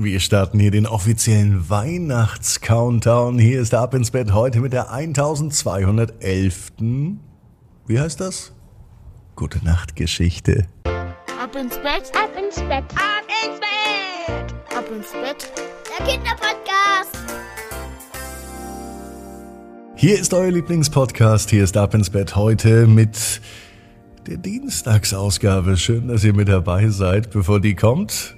[0.00, 3.36] Wir starten hier den offiziellen Weihnachts-Countdown.
[3.36, 6.70] Hier ist Ab ins Bett heute mit der 1211.
[7.88, 8.52] Wie heißt das?
[9.34, 10.68] Gute Nacht Geschichte.
[10.84, 15.52] Ab ins Bett, Ab ins Bett, ab ins Bett, ab ins Bett.
[15.98, 17.18] der Kinderpodcast.
[19.96, 21.50] Hier ist euer Lieblingspodcast.
[21.50, 23.40] Hier ist Ab ins Bett heute mit
[24.28, 25.76] der Dienstagsausgabe.
[25.76, 27.32] Schön, dass ihr mit dabei seid.
[27.32, 28.37] Bevor die kommt,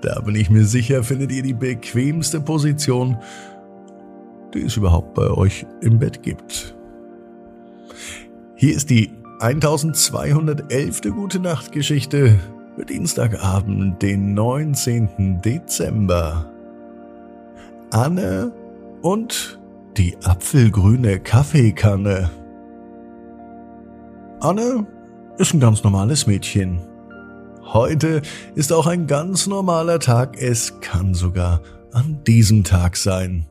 [0.00, 3.18] da bin ich mir sicher, findet ihr die bequemste Position,
[4.54, 6.74] die es überhaupt bei euch im Bett gibt.
[8.54, 11.02] Hier ist die 1211.
[11.14, 12.38] Gute Nacht Geschichte
[12.76, 15.40] für Dienstagabend, den 19.
[15.42, 16.50] Dezember.
[17.90, 18.52] Anne
[19.02, 19.58] und
[19.96, 22.30] die apfelgrüne Kaffeekanne.
[24.40, 24.86] Anne
[25.38, 26.87] ist ein ganz normales Mädchen.
[27.74, 28.22] Heute
[28.54, 30.40] ist auch ein ganz normaler Tag.
[30.40, 33.46] Es kann sogar an diesem Tag sein.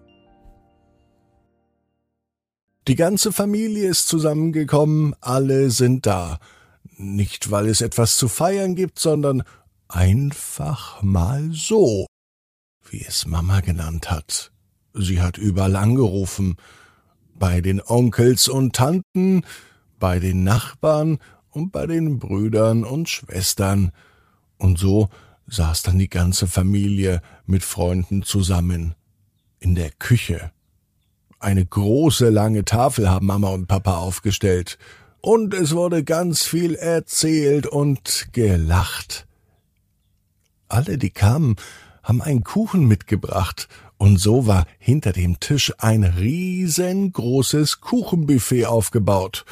[2.88, 6.40] Die ganze Familie ist zusammengekommen, alle sind da.
[6.98, 9.44] Nicht, weil es etwas zu feiern gibt, sondern
[9.88, 12.08] einfach mal so,
[12.90, 14.52] wie es Mama genannt hat.
[14.96, 16.56] Sie hat überall angerufen.
[17.36, 19.46] Bei den Onkels und Tanten,
[20.00, 21.20] bei den Nachbarn
[21.52, 23.92] und bei den Brüdern und Schwestern.
[24.58, 25.10] Und so
[25.48, 28.96] saß dann die ganze Familie mit Freunden zusammen.
[29.60, 30.52] In der Küche.
[31.40, 34.78] Eine große lange Tafel haben Mama und Papa aufgestellt.
[35.22, 39.28] Und es wurde ganz viel erzählt und gelacht.
[40.68, 41.56] Alle, die kamen,
[42.04, 43.68] haben einen Kuchen mitgebracht
[43.98, 49.46] und so war hinter dem Tisch ein riesengroßes Kuchenbuffet aufgebaut.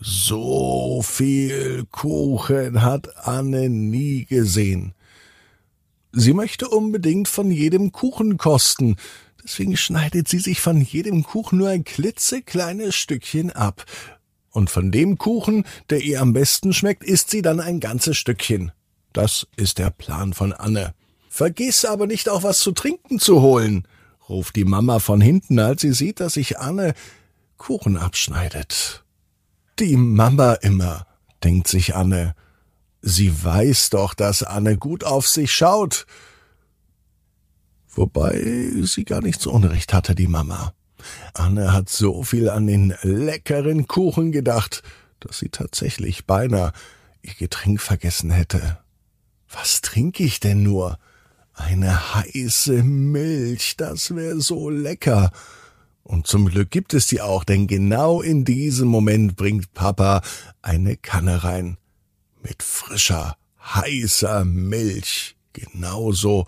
[0.00, 4.94] So viel Kuchen hat Anne nie gesehen.
[6.12, 8.96] Sie möchte unbedingt von jedem Kuchen kosten,
[9.42, 13.84] deswegen schneidet sie sich von jedem Kuchen nur ein klitzekleines Stückchen ab.
[14.50, 18.72] Und von dem Kuchen, der ihr am besten schmeckt, isst sie dann ein ganzes Stückchen.
[19.12, 20.94] Das ist der Plan von Anne.
[21.28, 23.86] Vergiss aber nicht auch was zu trinken zu holen,
[24.28, 26.94] ruft die Mama von hinten, als sie sieht, dass sich Anne
[27.58, 29.05] Kuchen abschneidet.
[29.78, 31.06] Die Mama immer,
[31.44, 32.34] denkt sich Anne.
[33.02, 36.06] Sie weiß doch, dass Anne gut auf sich schaut.
[37.88, 40.72] Wobei sie gar nicht so Unrecht hatte, die Mama.
[41.34, 44.82] Anne hat so viel an den leckeren Kuchen gedacht,
[45.20, 46.72] dass sie tatsächlich beinahe
[47.20, 48.78] ihr Getränk vergessen hätte.
[49.50, 50.98] Was trinke ich denn nur?
[51.52, 55.32] Eine heiße Milch, das wäre so lecker.
[56.06, 60.22] Und zum Glück gibt es die auch, denn genau in diesem Moment bringt Papa
[60.62, 61.78] eine Kanne rein.
[62.42, 65.36] Mit frischer, heißer Milch.
[65.52, 66.46] Genauso,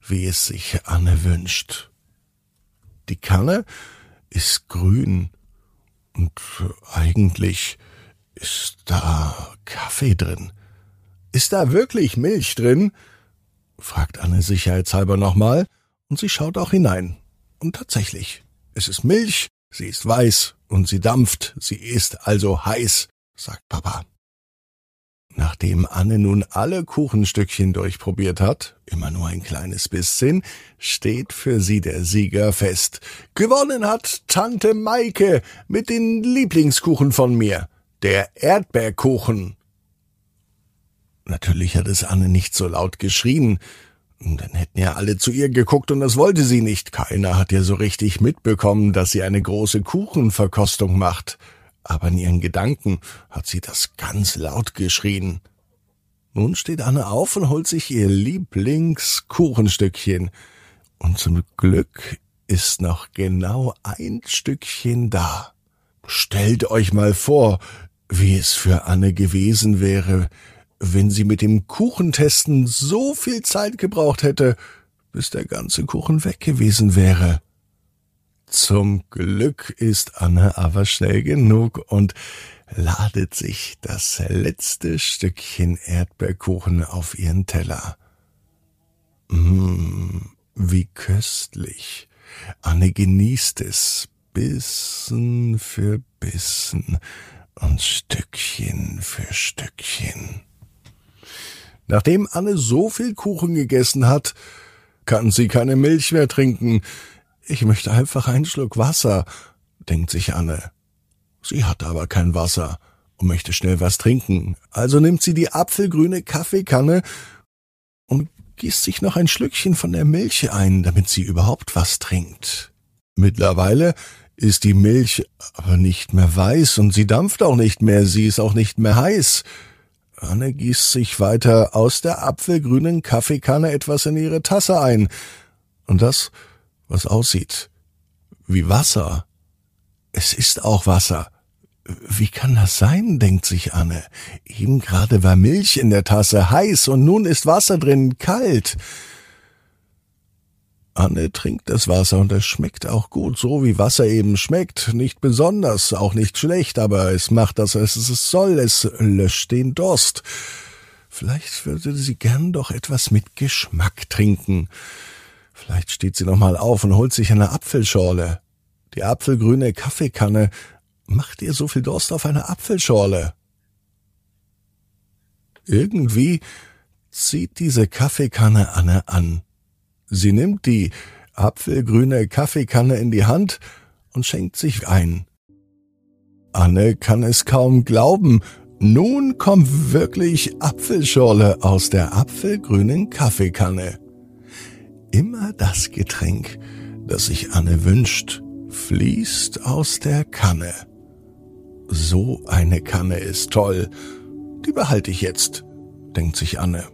[0.00, 1.90] wie es sich Anne wünscht.
[3.10, 3.66] Die Kanne
[4.30, 5.28] ist grün
[6.14, 6.32] und
[6.94, 7.76] eigentlich
[8.34, 10.50] ist da Kaffee drin.
[11.30, 12.92] Ist da wirklich Milch drin?
[13.78, 15.66] fragt Anne sicherheitshalber nochmal,
[16.08, 17.18] und sie schaut auch hinein.
[17.58, 18.43] Und tatsächlich,
[18.74, 24.04] es ist Milch, sie ist weiß und sie dampft, sie ist also heiß, sagt Papa.
[25.36, 30.44] Nachdem Anne nun alle Kuchenstückchen durchprobiert hat, immer nur ein kleines bisschen,
[30.78, 33.00] steht für sie der Sieger fest.
[33.34, 37.68] Gewonnen hat Tante Maike mit den Lieblingskuchen von mir,
[38.02, 39.56] der Erdbeerkuchen.
[41.24, 43.58] Natürlich hat es Anne nicht so laut geschrien,
[44.24, 46.92] dann hätten ja alle zu ihr geguckt und das wollte sie nicht.
[46.92, 51.38] Keiner hat ja so richtig mitbekommen, dass sie eine große Kuchenverkostung macht.
[51.84, 55.40] Aber in ihren Gedanken hat sie das ganz laut geschrien.
[56.32, 60.30] Nun steht Anne auf und holt sich ihr Lieblingskuchenstückchen.
[60.98, 65.52] Und zum Glück ist noch genau ein Stückchen da.
[66.06, 67.58] Stellt euch mal vor,
[68.08, 70.28] wie es für Anne gewesen wäre,
[70.80, 74.56] wenn sie mit dem Kuchentesten so viel Zeit gebraucht hätte,
[75.12, 77.40] bis der ganze Kuchen weg gewesen wäre.
[78.46, 82.14] Zum Glück ist Anne aber schnell genug und
[82.70, 87.96] ladet sich das letzte Stückchen Erdbeerkuchen auf ihren Teller.
[89.28, 90.20] Mmh,
[90.54, 92.08] wie köstlich.
[92.62, 96.98] Anne genießt es, Bissen für Bissen
[97.54, 100.42] und Stückchen für Stückchen.
[101.86, 104.34] Nachdem Anne so viel Kuchen gegessen hat,
[105.04, 106.80] kann sie keine Milch mehr trinken.
[107.44, 109.24] Ich möchte einfach einen Schluck Wasser,
[109.88, 110.70] denkt sich Anne.
[111.42, 112.78] Sie hat aber kein Wasser
[113.16, 114.56] und möchte schnell was trinken.
[114.70, 117.02] Also nimmt sie die apfelgrüne Kaffeekanne
[118.06, 122.72] und gießt sich noch ein Schlückchen von der Milch ein, damit sie überhaupt was trinkt.
[123.16, 123.94] Mittlerweile
[124.36, 128.40] ist die Milch aber nicht mehr weiß und sie dampft auch nicht mehr, sie ist
[128.40, 129.44] auch nicht mehr heiß.
[130.16, 135.08] Anne gießt sich weiter aus der apfelgrünen Kaffeekanne etwas in ihre Tasse ein.
[135.86, 136.30] Und das,
[136.88, 137.70] was aussieht
[138.46, 139.26] wie Wasser.
[140.12, 141.28] Es ist auch Wasser.
[141.84, 144.04] Wie kann das sein, denkt sich Anne.
[144.44, 148.76] Eben gerade war Milch in der Tasse heiß und nun ist Wasser drin kalt.
[150.94, 154.94] Anne trinkt das Wasser und es schmeckt auch gut, so wie Wasser eben schmeckt.
[154.94, 158.58] Nicht besonders, auch nicht schlecht, aber es macht das, was es soll.
[158.58, 160.22] Es löscht den Durst.
[161.08, 164.68] Vielleicht würde sie gern doch etwas mit Geschmack trinken.
[165.52, 168.40] Vielleicht steht sie noch mal auf und holt sich eine Apfelschorle.
[168.94, 170.50] Die apfelgrüne Kaffeekanne
[171.06, 173.34] macht ihr so viel Durst auf eine Apfelschorle.
[175.66, 176.40] Irgendwie
[177.12, 179.43] zieht diese Kaffeekanne Anne an.
[180.14, 180.90] Sie nimmt die
[181.34, 183.58] apfelgrüne Kaffeekanne in die Hand
[184.12, 185.26] und schenkt sich ein.
[186.52, 188.40] Anne kann es kaum glauben.
[188.78, 193.98] Nun kommt wirklich Apfelschorle aus der apfelgrünen Kaffeekanne.
[195.10, 196.58] Immer das Getränk,
[197.06, 200.72] das sich Anne wünscht, fließt aus der Kanne.
[201.88, 203.90] So eine Kanne ist toll.
[204.64, 205.64] Die behalte ich jetzt,
[206.16, 206.93] denkt sich Anne.